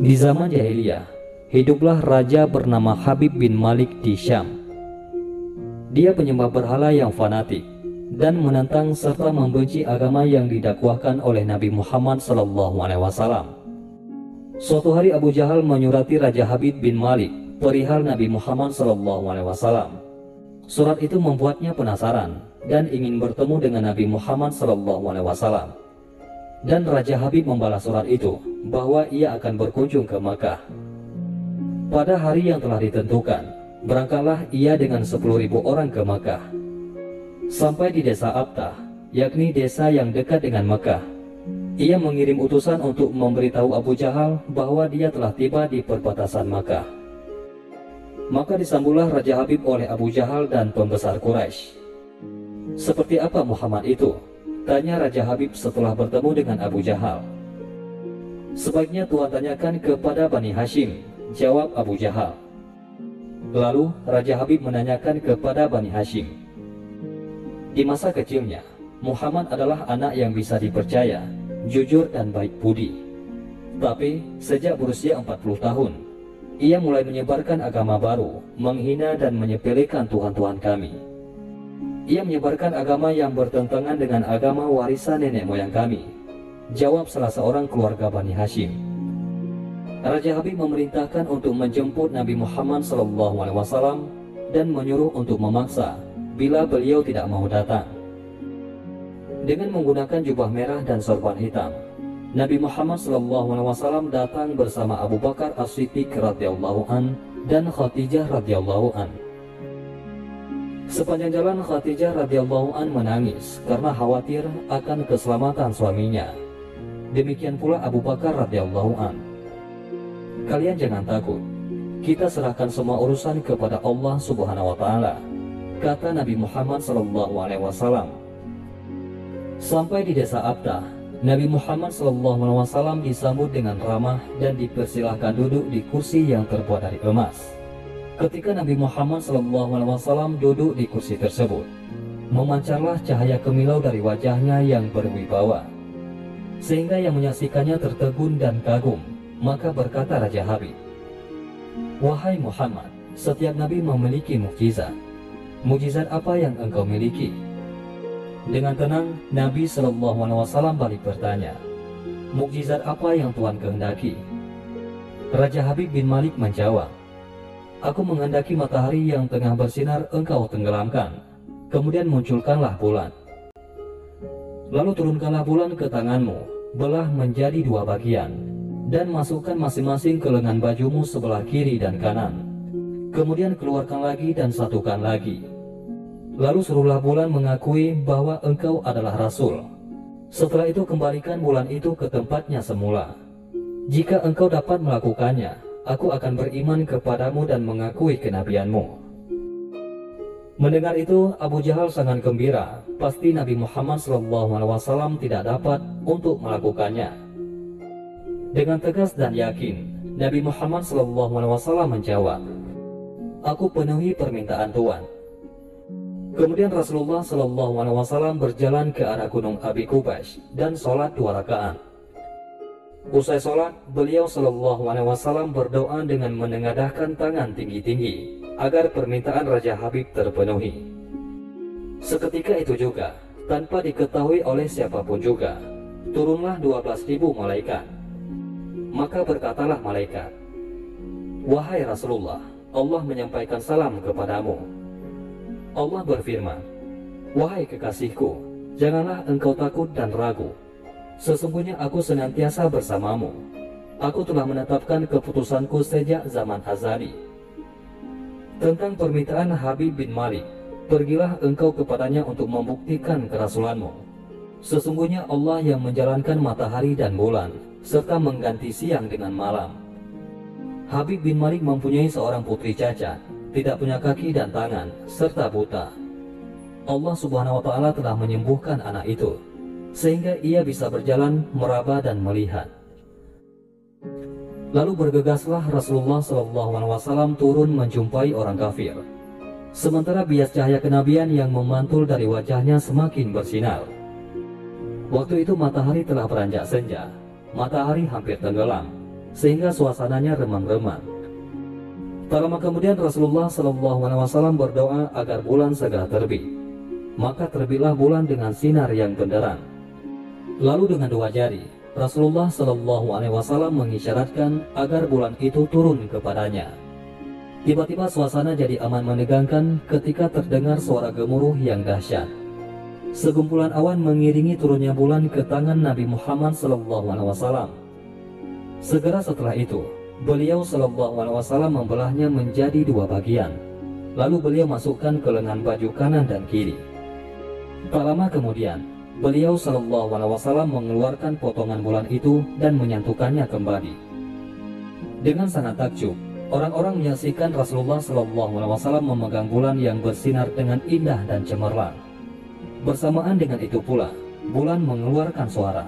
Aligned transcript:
Di 0.00 0.16
zaman 0.16 0.48
jahiliyah, 0.48 1.04
hiduplah 1.52 2.00
raja 2.00 2.48
bernama 2.48 2.96
Habib 2.96 3.36
bin 3.36 3.52
Malik 3.52 4.00
di 4.00 4.16
Syam. 4.16 4.48
Dia 5.92 6.16
penyembah 6.16 6.48
berhala 6.48 6.88
yang 6.88 7.12
fanatik 7.12 7.60
dan 8.16 8.40
menentang 8.40 8.96
serta 8.96 9.28
membenci 9.28 9.84
agama 9.84 10.24
yang 10.24 10.48
didakwahkan 10.48 11.20
oleh 11.20 11.44
Nabi 11.44 11.68
Muhammad 11.68 12.24
SAW. 12.24 13.44
Suatu 14.56 14.96
hari 14.96 15.12
Abu 15.12 15.36
Jahal 15.36 15.60
menyurati 15.60 16.16
Raja 16.16 16.48
Habib 16.48 16.80
bin 16.80 16.96
Malik 16.96 17.60
perihal 17.60 18.00
Nabi 18.00 18.24
Muhammad 18.32 18.72
SAW. 18.72 20.00
Surat 20.64 20.96
itu 21.04 21.20
membuatnya 21.20 21.76
penasaran 21.76 22.40
dan 22.64 22.88
ingin 22.88 23.20
bertemu 23.20 23.68
dengan 23.68 23.92
Nabi 23.92 24.08
Muhammad 24.08 24.56
SAW. 24.56 25.79
Dan 26.60 26.84
Raja 26.84 27.16
Habib 27.16 27.48
membalas 27.48 27.88
surat 27.88 28.04
itu 28.04 28.36
bahwa 28.68 29.08
ia 29.08 29.32
akan 29.40 29.56
berkunjung 29.56 30.04
ke 30.04 30.20
Makkah. 30.20 30.60
Pada 31.88 32.20
hari 32.20 32.52
yang 32.52 32.60
telah 32.60 32.76
ditentukan, 32.76 33.42
berangkatlah 33.88 34.44
ia 34.52 34.76
dengan 34.76 35.00
10.000 35.00 35.24
orang 35.56 35.88
ke 35.88 36.04
Makkah. 36.04 36.42
Sampai 37.48 37.96
di 37.96 38.04
desa 38.04 38.30
Abtah, 38.36 38.76
yakni 39.10 39.56
desa 39.56 39.88
yang 39.88 40.12
dekat 40.12 40.44
dengan 40.44 40.68
Makkah, 40.68 41.00
ia 41.80 41.96
mengirim 41.96 42.36
utusan 42.44 42.76
untuk 42.84 43.08
memberitahu 43.08 43.72
Abu 43.72 43.96
Jahal 43.96 44.44
bahwa 44.52 44.84
dia 44.84 45.08
telah 45.08 45.32
tiba 45.32 45.64
di 45.64 45.80
perbatasan 45.80 46.44
Makkah. 46.44 46.84
Maka 48.30 48.60
disambutlah 48.60 49.10
Raja 49.10 49.42
Habib 49.42 49.64
oleh 49.66 49.88
Abu 49.88 50.12
Jahal 50.12 50.46
dan 50.46 50.70
pembesar 50.70 51.18
Quraisy. 51.18 51.74
Seperti 52.78 53.18
apa 53.18 53.42
Muhammad 53.42 53.82
itu? 53.88 54.14
Tanya 54.68 55.00
Raja 55.00 55.24
Habib 55.24 55.56
setelah 55.56 55.96
bertemu 55.96 56.30
dengan 56.36 56.58
Abu 56.60 56.84
Jahal. 56.84 57.24
Sebaiknya 58.52 59.08
Tuhan 59.08 59.32
tanyakan 59.32 59.80
kepada 59.80 60.28
Bani 60.28 60.52
Hashim, 60.52 61.00
jawab 61.32 61.72
Abu 61.72 61.96
Jahal. 61.96 62.36
Lalu 63.56 63.88
Raja 64.04 64.36
Habib 64.36 64.60
menanyakan 64.60 65.16
kepada 65.24 65.64
Bani 65.64 65.88
Hashim. 65.88 66.28
Di 67.72 67.82
masa 67.88 68.12
kecilnya, 68.12 68.60
Muhammad 69.00 69.48
adalah 69.48 69.88
anak 69.88 70.12
yang 70.12 70.36
bisa 70.36 70.60
dipercaya, 70.60 71.24
jujur 71.64 72.12
dan 72.12 72.28
baik 72.28 72.52
budi. 72.60 73.00
Tapi 73.80 74.20
sejak 74.44 74.76
berusia 74.76 75.16
40 75.24 75.56
tahun, 75.56 75.92
ia 76.60 76.76
mulai 76.76 77.00
menyebarkan 77.00 77.64
agama 77.64 77.96
baru, 77.96 78.44
menghina 78.60 79.16
dan 79.16 79.40
menyepelekan 79.40 80.04
Tuhan-Tuhan 80.04 80.60
kami. 80.60 81.09
Ia 82.08 82.24
menyebarkan 82.24 82.72
agama 82.72 83.12
yang 83.12 83.36
bertentangan 83.36 83.96
dengan 84.00 84.24
agama 84.24 84.64
warisan 84.64 85.20
nenek 85.20 85.44
moyang 85.44 85.72
kami. 85.74 86.06
Jawab 86.72 87.10
salah 87.10 87.28
seorang 87.28 87.66
keluarga 87.66 88.08
Bani 88.08 88.30
Hashim. 88.32 88.72
Raja 90.00 90.40
Habib 90.40 90.56
memerintahkan 90.56 91.28
untuk 91.28 91.52
menjemput 91.52 92.08
Nabi 92.08 92.32
Muhammad 92.32 92.80
SAW 92.80 94.08
dan 94.48 94.72
menyuruh 94.72 95.12
untuk 95.12 95.36
memaksa 95.36 96.00
bila 96.40 96.64
beliau 96.64 97.04
tidak 97.04 97.28
mau 97.28 97.44
datang. 97.44 97.84
Dengan 99.44 99.76
menggunakan 99.76 100.20
jubah 100.24 100.48
merah 100.48 100.80
dan 100.80 101.04
sorban 101.04 101.36
hitam, 101.36 101.72
Nabi 102.32 102.56
Muhammad 102.62 102.96
SAW 103.02 104.08
datang 104.08 104.56
bersama 104.56 105.02
Abu 105.02 105.20
Bakar 105.20 105.52
As-Siddiq 105.58 106.14
radhiyallahu 106.16 106.86
an 106.88 107.18
dan 107.50 107.68
Khadijah 107.68 108.30
radhiyallahu 108.30 108.94
an. 108.96 109.29
Sepanjang 110.90 111.30
jalan 111.30 111.62
Khadijah 111.62 112.26
radhiyallahu 112.26 112.74
an 112.74 112.90
menangis 112.90 113.62
karena 113.62 113.94
khawatir 113.94 114.42
akan 114.66 115.06
keselamatan 115.06 115.70
suaminya. 115.70 116.34
Demikian 117.14 117.54
pula 117.54 117.78
Abu 117.78 118.02
Bakar 118.02 118.34
radhiyallahu 118.34 118.98
an. 118.98 119.14
Kalian 120.50 120.74
jangan 120.74 121.06
takut. 121.06 121.38
Kita 122.02 122.26
serahkan 122.26 122.66
semua 122.66 122.98
urusan 122.98 123.38
kepada 123.38 123.78
Allah 123.86 124.18
Subhanahu 124.18 124.74
wa 124.74 124.76
taala, 124.82 125.14
kata 125.78 126.10
Nabi 126.10 126.34
Muhammad 126.34 126.82
sallallahu 126.82 127.34
alaihi 127.38 127.62
wasallam. 127.62 128.10
Sampai 129.62 130.02
di 130.02 130.10
desa 130.10 130.42
Abtah, 130.42 130.82
Nabi 131.22 131.46
Muhammad 131.46 131.94
sallallahu 131.94 132.50
alaihi 132.50 132.60
wasallam 132.66 132.98
disambut 133.06 133.54
dengan 133.54 133.78
ramah 133.78 134.18
dan 134.42 134.58
dipersilahkan 134.58 135.38
duduk 135.38 135.70
di 135.70 135.86
kursi 135.86 136.26
yang 136.26 136.42
terbuat 136.50 136.82
dari 136.82 136.98
emas. 137.06 137.59
Ketika 138.20 138.52
Nabi 138.52 138.76
Muhammad 138.76 139.24
SAW 139.24 140.36
duduk 140.36 140.76
di 140.76 140.84
kursi 140.84 141.16
tersebut, 141.16 141.64
memancarlah 142.28 143.00
cahaya 143.00 143.40
kemilau 143.40 143.80
dari 143.80 144.04
wajahnya 144.04 144.60
yang 144.60 144.92
berwibawa. 144.92 145.64
Sehingga 146.60 147.00
yang 147.00 147.16
menyaksikannya 147.16 147.80
tertegun 147.80 148.36
dan 148.36 148.60
kagum, 148.60 149.00
maka 149.40 149.72
berkata 149.72 150.20
Raja 150.20 150.44
Habib, 150.44 150.76
Wahai 152.04 152.36
Muhammad, 152.36 152.92
setiap 153.16 153.56
Nabi 153.56 153.80
memiliki 153.80 154.36
mukjizat. 154.36 154.92
Mukjizat 155.64 156.12
apa 156.12 156.36
yang 156.36 156.60
engkau 156.60 156.84
miliki? 156.84 157.32
Dengan 158.52 158.76
tenang, 158.76 159.16
Nabi 159.32 159.64
SAW 159.64 160.76
balik 160.76 161.00
bertanya, 161.08 161.56
Mukjizat 162.36 162.84
apa 162.84 163.16
yang 163.16 163.32
Tuhan 163.32 163.56
kehendaki? 163.56 164.12
Raja 165.32 165.64
Habib 165.64 165.88
bin 165.88 166.04
Malik 166.04 166.36
menjawab, 166.36 166.99
Aku 167.80 168.04
menghendaki 168.04 168.52
matahari 168.52 169.08
yang 169.08 169.24
tengah 169.24 169.56
bersinar 169.56 170.04
engkau 170.12 170.44
tenggelamkan. 170.52 171.16
Kemudian 171.72 172.12
munculkanlah 172.12 172.76
bulan. 172.76 173.08
Lalu 174.68 174.92
turunkanlah 174.92 175.40
bulan 175.48 175.72
ke 175.72 175.88
tanganmu, 175.88 176.44
belah 176.76 177.08
menjadi 177.08 177.64
dua 177.64 177.88
bagian, 177.88 178.36
dan 178.92 179.08
masukkan 179.08 179.56
masing-masing 179.56 180.20
ke 180.20 180.28
lengan 180.28 180.60
bajumu 180.60 181.08
sebelah 181.08 181.40
kiri 181.48 181.80
dan 181.80 181.96
kanan. 181.96 182.44
Kemudian 183.16 183.56
keluarkan 183.56 184.04
lagi 184.04 184.36
dan 184.36 184.52
satukan 184.52 185.00
lagi. 185.00 185.40
Lalu 186.36 186.60
suruhlah 186.60 187.00
bulan 187.00 187.32
mengakui 187.32 187.96
bahwa 187.96 188.44
engkau 188.44 188.84
adalah 188.84 189.16
rasul. 189.16 189.64
Setelah 190.28 190.68
itu 190.68 190.84
kembalikan 190.84 191.40
bulan 191.40 191.64
itu 191.72 191.96
ke 191.96 192.12
tempatnya 192.12 192.60
semula. 192.60 193.16
Jika 193.88 194.20
engkau 194.20 194.52
dapat 194.52 194.78
melakukannya, 194.84 195.69
aku 195.84 196.12
akan 196.12 196.32
beriman 196.36 196.84
kepadamu 196.84 197.48
dan 197.48 197.64
mengakui 197.64 198.20
kenabianmu. 198.20 199.00
Mendengar 200.60 200.92
itu, 201.00 201.32
Abu 201.40 201.64
Jahal 201.64 201.88
sangat 201.88 202.20
gembira. 202.20 202.84
Pasti 203.00 203.32
Nabi 203.32 203.56
Muhammad 203.56 203.96
SAW 203.96 205.16
tidak 205.16 205.48
dapat 205.48 205.80
untuk 206.04 206.36
melakukannya. 206.36 207.16
Dengan 208.52 208.76
tegas 208.76 209.16
dan 209.16 209.32
yakin, 209.32 209.88
Nabi 210.20 210.44
Muhammad 210.44 210.84
SAW 210.84 211.88
menjawab, 211.88 212.44
Aku 213.40 213.72
penuhi 213.72 214.12
permintaan 214.12 214.68
Tuhan. 214.76 215.00
Kemudian 216.36 216.68
Rasulullah 216.68 217.24
SAW 217.24 218.36
berjalan 218.36 218.92
ke 218.92 219.00
arah 219.00 219.32
gunung 219.32 219.56
Abi 219.64 219.88
Kubash 219.88 220.36
dan 220.52 220.76
sholat 220.76 221.16
dua 221.16 221.40
rakaat. 221.40 221.89
Usai 223.08 223.40
sholat, 223.40 223.72
beliau 223.96 224.28
Shallallahu 224.28 224.92
Alaihi 224.92 225.08
Wasallam 225.08 225.56
berdoa 225.56 226.04
dengan 226.04 226.36
menengadahkan 226.36 227.16
tangan 227.16 227.56
tinggi-tinggi 227.56 228.44
agar 228.60 228.92
permintaan 228.92 229.48
Raja 229.48 229.72
Habib 229.72 230.12
terpenuhi. 230.12 230.84
Seketika 232.04 232.60
itu 232.60 232.76
juga, 232.76 233.16
tanpa 233.48 233.80
diketahui 233.80 234.44
oleh 234.44 234.68
siapa 234.68 235.00
pun 235.00 235.16
juga, 235.16 235.56
turunlah 236.12 236.60
12.000 236.60 237.24
malaikat. 237.40 237.84
Maka 238.92 239.24
berkatalah 239.24 239.80
malaikat, 239.80 240.28
Wahai 241.48 241.88
Rasulullah, 241.88 242.44
Allah 242.68 243.00
menyampaikan 243.00 243.64
salam 243.64 243.96
kepadamu. 244.04 244.60
Allah 245.72 246.04
berfirman, 246.04 246.60
Wahai 247.32 247.64
kekasihku, 247.64 248.36
janganlah 248.76 249.24
engkau 249.24 249.56
takut 249.56 249.88
dan 249.96 250.12
ragu 250.12 250.52
Sesungguhnya 251.20 251.76
aku 251.76 252.00
senantiasa 252.00 252.64
bersamamu. 252.72 253.28
Aku 254.00 254.24
telah 254.24 254.48
menetapkan 254.48 255.04
keputusanku 255.04 255.84
sejak 255.84 256.24
zaman 256.32 256.64
azali. 256.64 257.12
Tentang 258.56 258.96
permintaan 258.96 259.52
Habib 259.52 260.00
bin 260.00 260.16
Malik, 260.16 260.48
pergilah 260.88 261.36
engkau 261.44 261.76
kepadanya 261.76 262.24
untuk 262.24 262.48
membuktikan 262.48 263.28
kerasulanmu. 263.28 263.92
Sesungguhnya 264.64 265.28
Allah 265.28 265.60
yang 265.60 265.84
menjalankan 265.84 266.40
matahari 266.40 266.96
dan 266.96 267.12
bulan, 267.12 267.52
serta 267.84 268.16
mengganti 268.16 268.72
siang 268.72 269.04
dengan 269.04 269.36
malam. 269.36 269.76
Habib 270.88 271.20
bin 271.20 271.36
Malik 271.36 271.60
mempunyai 271.60 272.08
seorang 272.08 272.40
putri 272.40 272.72
cacat, 272.72 273.20
tidak 273.52 273.76
punya 273.76 274.00
kaki 274.00 274.32
dan 274.32 274.48
tangan, 274.48 274.88
serta 275.04 275.52
buta. 275.52 275.92
Allah 276.88 277.12
subhanahu 277.12 277.60
wa 277.60 277.64
ta'ala 277.64 277.92
telah 277.92 278.16
menyembuhkan 278.16 278.80
anak 278.80 279.04
itu 279.04 279.36
sehingga 279.92 280.38
ia 280.40 280.62
bisa 280.62 280.88
berjalan, 280.88 281.46
meraba 281.54 282.02
dan 282.02 282.22
melihat. 282.22 282.70
Lalu 284.70 284.92
bergegaslah 284.94 285.66
Rasulullah 285.66 286.22
SAW 286.22 287.34
turun 287.34 287.74
menjumpai 287.74 288.30
orang 288.30 288.54
kafir. 288.54 288.94
Sementara 289.74 290.22
bias 290.22 290.54
cahaya 290.54 290.78
kenabian 290.78 291.30
yang 291.30 291.50
memantul 291.50 292.06
dari 292.06 292.26
wajahnya 292.26 292.78
semakin 292.78 293.34
bersinar. 293.34 293.82
Waktu 295.10 295.42
itu 295.42 295.58
matahari 295.58 296.06
telah 296.06 296.30
beranjak 296.30 296.66
senja. 296.70 297.10
Matahari 297.50 298.06
hampir 298.06 298.38
tenggelam. 298.38 299.00
sehingga 299.30 299.70
suasananya 299.70 300.34
remang-remang. 300.38 301.02
Tak 302.30 302.40
lama 302.46 302.58
kemudian 302.62 302.94
Rasulullah 302.94 303.50
Wasallam 303.50 304.54
berdoa 304.54 305.10
agar 305.14 305.42
bulan 305.42 305.74
segera 305.74 306.06
terbit. 306.06 306.42
Maka 307.18 307.50
terbitlah 307.50 307.94
bulan 307.94 308.26
dengan 308.26 308.54
sinar 308.54 308.90
yang 308.94 309.18
benderang. 309.18 309.58
Lalu 310.60 310.92
dengan 310.92 311.08
dua 311.08 311.32
jari, 311.32 311.64
Rasulullah 311.96 312.52
Shallallahu 312.52 313.16
Alaihi 313.16 313.32
Wasallam 313.32 313.80
mengisyaratkan 313.80 314.76
agar 314.76 315.08
bulan 315.08 315.32
itu 315.40 315.64
turun 315.72 316.04
kepadanya. 316.04 316.68
Tiba-tiba 317.64 318.12
suasana 318.12 318.52
jadi 318.52 318.76
aman 318.84 319.08
menegangkan 319.08 319.80
ketika 319.88 320.28
terdengar 320.28 320.76
suara 320.76 321.08
gemuruh 321.16 321.56
yang 321.56 321.80
dahsyat. 321.80 322.28
Segumpulan 323.16 323.72
awan 323.72 324.04
mengiringi 324.04 324.60
turunnya 324.60 324.92
bulan 324.92 325.32
ke 325.32 325.48
tangan 325.48 325.80
Nabi 325.80 326.04
Muhammad 326.04 326.52
SAW. 326.52 327.72
Segera 328.84 329.24
setelah 329.24 329.56
itu, 329.56 329.80
beliau 330.28 330.60
SAW 330.60 331.72
membelahnya 331.72 332.28
menjadi 332.28 332.84
dua 332.84 333.08
bagian. 333.08 333.56
Lalu 334.12 334.36
beliau 334.44 334.68
masukkan 334.68 335.16
ke 335.24 335.28
lengan 335.32 335.64
baju 335.64 335.88
kanan 335.96 336.28
dan 336.28 336.44
kiri. 336.52 336.76
Tak 337.88 338.04
lama 338.04 338.28
kemudian, 338.28 338.99
beliau 339.20 339.54
SAW 339.54 340.64
mengeluarkan 340.64 341.36
potongan 341.36 341.84
bulan 341.84 342.08
itu 342.08 342.40
dan 342.56 342.80
menyantukannya 342.80 343.44
kembali. 343.44 343.94
Dengan 345.20 345.44
sangat 345.44 345.76
takjub, 345.76 346.16
orang-orang 346.48 347.04
menyaksikan 347.04 347.52
Rasulullah 347.52 348.00
SAW 348.00 349.04
memegang 349.04 349.52
bulan 349.52 349.76
yang 349.76 350.00
bersinar 350.00 350.48
dengan 350.56 350.80
indah 350.88 351.20
dan 351.28 351.44
cemerlang. 351.44 351.92
Bersamaan 352.80 353.36
dengan 353.36 353.60
itu 353.60 353.76
pula, 353.84 354.08
bulan 354.56 354.80
mengeluarkan 354.80 355.48
suara. 355.52 355.84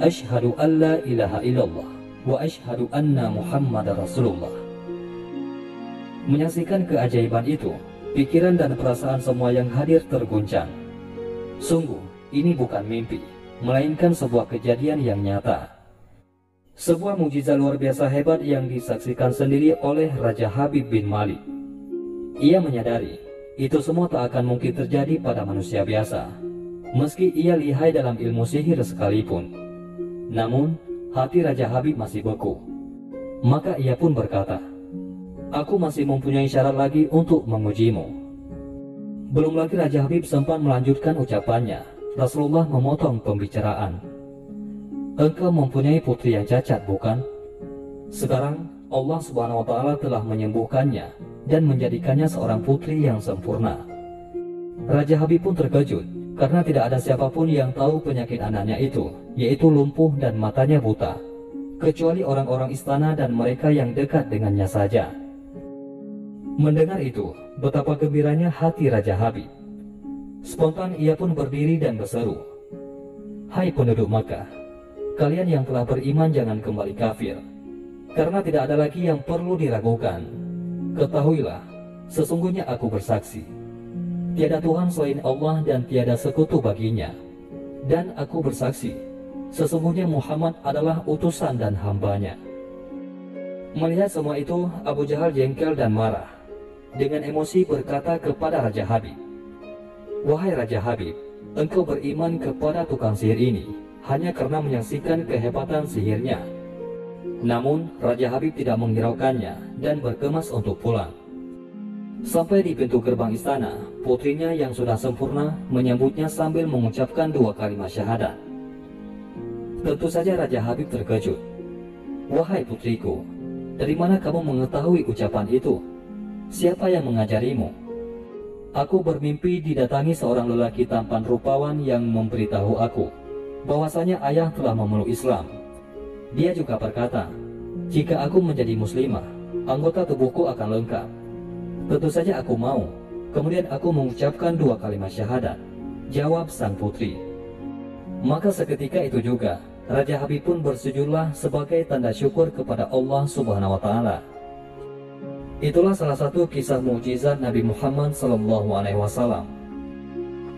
Ashhadu 0.00 0.56
an 0.56 0.70
la 0.80 0.94
ilaha 1.04 1.44
illallah 1.44 1.88
wa 2.24 2.36
ashhadu 2.40 2.88
anna 2.96 3.28
Muhammad 3.28 3.92
Rasulullah. 3.92 4.52
Menyaksikan 6.24 6.88
keajaiban 6.88 7.44
itu, 7.44 7.76
pikiran 8.16 8.56
dan 8.56 8.72
perasaan 8.72 9.20
semua 9.20 9.52
yang 9.52 9.68
hadir 9.68 10.00
terguncang. 10.08 10.68
Sungguh, 11.60 12.00
ini 12.34 12.52
bukan 12.52 12.84
mimpi, 12.84 13.20
melainkan 13.64 14.12
sebuah 14.12 14.48
kejadian 14.50 15.00
yang 15.00 15.20
nyata. 15.20 15.78
Sebuah 16.78 17.18
mujizat 17.18 17.58
luar 17.58 17.74
biasa 17.74 18.06
hebat 18.06 18.38
yang 18.44 18.70
disaksikan 18.70 19.34
sendiri 19.34 19.74
oleh 19.82 20.14
Raja 20.14 20.46
Habib 20.46 20.86
bin 20.92 21.10
Malik. 21.10 21.42
Ia 22.38 22.62
menyadari 22.62 23.18
itu 23.58 23.82
semua 23.82 24.06
tak 24.06 24.30
akan 24.30 24.54
mungkin 24.54 24.70
terjadi 24.70 25.18
pada 25.18 25.42
manusia 25.42 25.82
biasa, 25.82 26.30
meski 26.94 27.34
ia 27.34 27.58
lihai 27.58 27.90
dalam 27.90 28.14
ilmu 28.14 28.46
sihir 28.46 28.78
sekalipun. 28.86 29.50
Namun, 30.30 30.78
hati 31.10 31.42
Raja 31.42 31.66
Habib 31.66 31.98
masih 31.98 32.22
beku. 32.22 32.62
Maka 33.42 33.74
ia 33.74 33.98
pun 33.98 34.14
berkata, 34.14 34.62
Aku 35.50 35.80
masih 35.80 36.06
mempunyai 36.06 36.46
syarat 36.46 36.78
lagi 36.78 37.10
untuk 37.10 37.42
mengujimu. 37.50 38.06
Belum 39.34 39.58
lagi 39.58 39.74
Raja 39.74 40.06
Habib 40.06 40.22
sempat 40.22 40.62
melanjutkan 40.62 41.18
ucapannya, 41.18 41.82
Rasulullah 42.18 42.66
memotong 42.66 43.22
pembicaraan. 43.22 44.02
Engkau 45.22 45.54
mempunyai 45.54 46.02
putri 46.02 46.34
yang 46.34 46.42
cacat, 46.42 46.82
bukan? 46.82 47.22
Sekarang 48.10 48.66
Allah 48.90 49.22
Subhanahu 49.22 49.62
wa 49.62 49.66
taala 49.66 49.94
telah 50.02 50.26
menyembuhkannya 50.26 51.14
dan 51.46 51.62
menjadikannya 51.62 52.26
seorang 52.26 52.66
putri 52.66 53.06
yang 53.06 53.22
sempurna. 53.22 53.86
Raja 54.90 55.14
Habib 55.22 55.46
pun 55.46 55.54
terkejut 55.54 56.02
karena 56.34 56.66
tidak 56.66 56.90
ada 56.90 56.98
siapa 56.98 57.30
pun 57.30 57.46
yang 57.46 57.70
tahu 57.70 58.02
penyakit 58.02 58.42
anaknya 58.42 58.82
itu, 58.82 59.14
yaitu 59.38 59.70
lumpuh 59.70 60.10
dan 60.18 60.34
matanya 60.34 60.82
buta, 60.82 61.22
kecuali 61.78 62.26
orang-orang 62.26 62.74
istana 62.74 63.14
dan 63.14 63.30
mereka 63.30 63.70
yang 63.70 63.94
dekat 63.94 64.26
dengannya 64.26 64.66
saja. 64.66 65.14
Mendengar 66.58 66.98
itu, 66.98 67.30
betapa 67.62 67.94
gembiranya 67.94 68.50
hati 68.50 68.90
Raja 68.90 69.14
Habib. 69.14 69.57
Spontan 70.42 70.94
ia 70.96 71.18
pun 71.18 71.34
berdiri 71.34 71.78
dan 71.78 71.98
berseru, 71.98 72.38
Hai 73.48 73.72
penduduk 73.72 74.06
Makkah, 74.06 74.46
kalian 75.18 75.48
yang 75.48 75.64
telah 75.64 75.82
beriman 75.82 76.30
jangan 76.30 76.58
kembali 76.62 76.94
kafir, 76.94 77.40
karena 78.12 78.38
tidak 78.44 78.62
ada 78.70 78.76
lagi 78.76 79.08
yang 79.08 79.20
perlu 79.24 79.58
diragukan 79.58 80.38
Ketahuilah, 80.98 81.62
sesungguhnya 82.10 82.66
aku 82.66 82.90
bersaksi, 82.90 83.46
tiada 84.34 84.58
Tuhan 84.58 84.90
selain 84.90 85.22
Allah 85.22 85.62
dan 85.62 85.86
tiada 85.86 86.18
sekutu 86.18 86.58
baginya. 86.58 87.14
Dan 87.86 88.10
aku 88.18 88.42
bersaksi, 88.42 88.98
sesungguhnya 89.54 90.10
Muhammad 90.10 90.58
adalah 90.66 91.06
utusan 91.06 91.54
dan 91.54 91.78
hambanya. 91.78 92.34
Melihat 93.78 94.10
semua 94.10 94.42
itu, 94.42 94.66
Abu 94.82 95.06
Jahal 95.06 95.30
jengkel 95.30 95.78
dan 95.78 95.94
marah. 95.94 96.26
Dengan 96.98 97.22
emosi 97.22 97.62
berkata 97.62 98.18
kepada 98.18 98.66
Raja 98.66 98.82
Habib, 98.82 99.14
Wahai 100.28 100.52
Raja 100.52 100.84
Habib, 100.84 101.16
engkau 101.56 101.88
beriman 101.88 102.36
kepada 102.36 102.84
tukang 102.84 103.16
sihir 103.16 103.40
ini 103.40 103.64
hanya 104.04 104.28
karena 104.36 104.60
menyaksikan 104.60 105.24
kehebatan 105.24 105.88
sihirnya 105.88 106.44
namun, 107.38 107.86
Raja 108.02 108.34
Habib 108.34 108.58
tidak 108.58 108.82
menghiraukannya 108.82 109.78
dan 109.78 110.02
berkemas 110.02 110.50
untuk 110.50 110.82
pulang. 110.82 111.14
Sampai 112.26 112.66
di 112.66 112.74
pintu 112.74 112.98
gerbang 112.98 113.30
istana, 113.30 113.78
putrinya 114.02 114.50
yang 114.50 114.74
sudah 114.74 114.98
sempurna 114.98 115.54
menyambutnya 115.70 116.26
sambil 116.26 116.66
mengucapkan 116.66 117.30
dua 117.30 117.54
kalimat 117.54 117.86
syahadat. 117.86 118.34
Tentu 119.86 120.10
saja 120.10 120.34
Raja 120.34 120.58
Habib 120.58 120.90
terkejut. 120.90 121.38
Wahai 122.26 122.66
putriku, 122.66 123.22
dari 123.78 123.94
mana 123.94 124.18
kamu 124.18 124.42
mengetahui 124.42 125.06
ucapan 125.06 125.46
itu? 125.46 125.78
Siapa 126.50 126.90
yang 126.90 127.06
mengajarimu? 127.06 127.70
Aku 128.78 129.02
bermimpi 129.02 129.58
didatangi 129.58 130.14
seorang 130.14 130.46
lelaki 130.46 130.86
tampan 130.86 131.26
rupawan 131.26 131.82
yang 131.82 132.06
memberitahu 132.06 132.78
aku 132.78 133.10
bahwasanya 133.66 134.22
ayah 134.22 134.54
telah 134.54 134.70
memeluk 134.70 135.10
Islam 135.10 135.58
dia 136.36 136.52
juga 136.52 136.76
berkata, 136.76 137.32
jika 137.88 138.20
aku 138.20 138.44
menjadi 138.44 138.76
muslimah, 138.76 139.24
anggota 139.64 140.04
tubuhku 140.04 140.44
akan 140.44 140.68
lengkap. 140.76 141.08
Tentu 141.88 142.08
saja 142.12 142.44
aku 142.44 142.52
mau. 142.52 142.84
Kemudian 143.32 143.64
aku 143.72 143.88
mengucapkan 143.92 144.52
dua 144.52 144.76
kalimat 144.76 145.08
syahadat. 145.08 145.56
Jawab 146.12 146.52
sang 146.52 146.76
putri. 146.76 147.16
Maka 148.20 148.52
seketika 148.52 149.00
itu 149.00 149.24
juga, 149.24 149.60
Raja 149.88 150.20
Habib 150.20 150.44
pun 150.44 150.60
bersujudlah 150.60 151.32
sebagai 151.32 151.80
tanda 151.88 152.12
syukur 152.12 152.52
kepada 152.52 152.92
Allah 152.92 153.24
Subhanahu 153.24 153.76
wa 153.76 153.80
taala. 153.80 154.16
Itulah 155.58 155.94
salah 155.94 156.14
satu 156.14 156.46
kisah 156.46 156.78
mukjizat 156.78 157.42
Nabi 157.42 157.66
Muhammad 157.66 158.14
sallallahu 158.14 158.78
wasallam. 158.94 159.46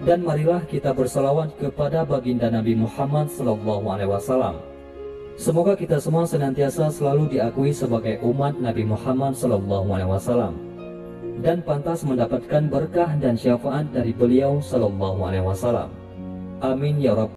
Dan 0.04 0.24
marilah 0.24 0.64
kita 0.64 0.96
bersalawat 0.96 1.56
kepada 1.60 2.08
baginda 2.08 2.48
Nabi 2.48 2.72
Muhammad 2.72 3.28
sallallahu 3.28 3.84
wasallam 4.08 4.70
Semoga 5.40 5.76
kita 5.76 6.00
semua 6.00 6.28
senantiasa 6.28 6.92
selalu 6.92 7.36
diakui 7.36 7.72
sebagai 7.72 8.20
umat 8.24 8.56
Nabi 8.60 8.84
Muhammad 8.84 9.36
SAW 9.36 10.52
dan 11.40 11.64
pantas 11.64 12.04
mendapatkan 12.04 12.68
berkah 12.68 13.16
dan 13.16 13.36
syafaat 13.36 13.88
dari 13.92 14.12
beliau 14.12 14.60
SAW. 14.60 15.88
Amin 16.60 17.00
ya 17.00 17.16
Rabb. 17.16 17.28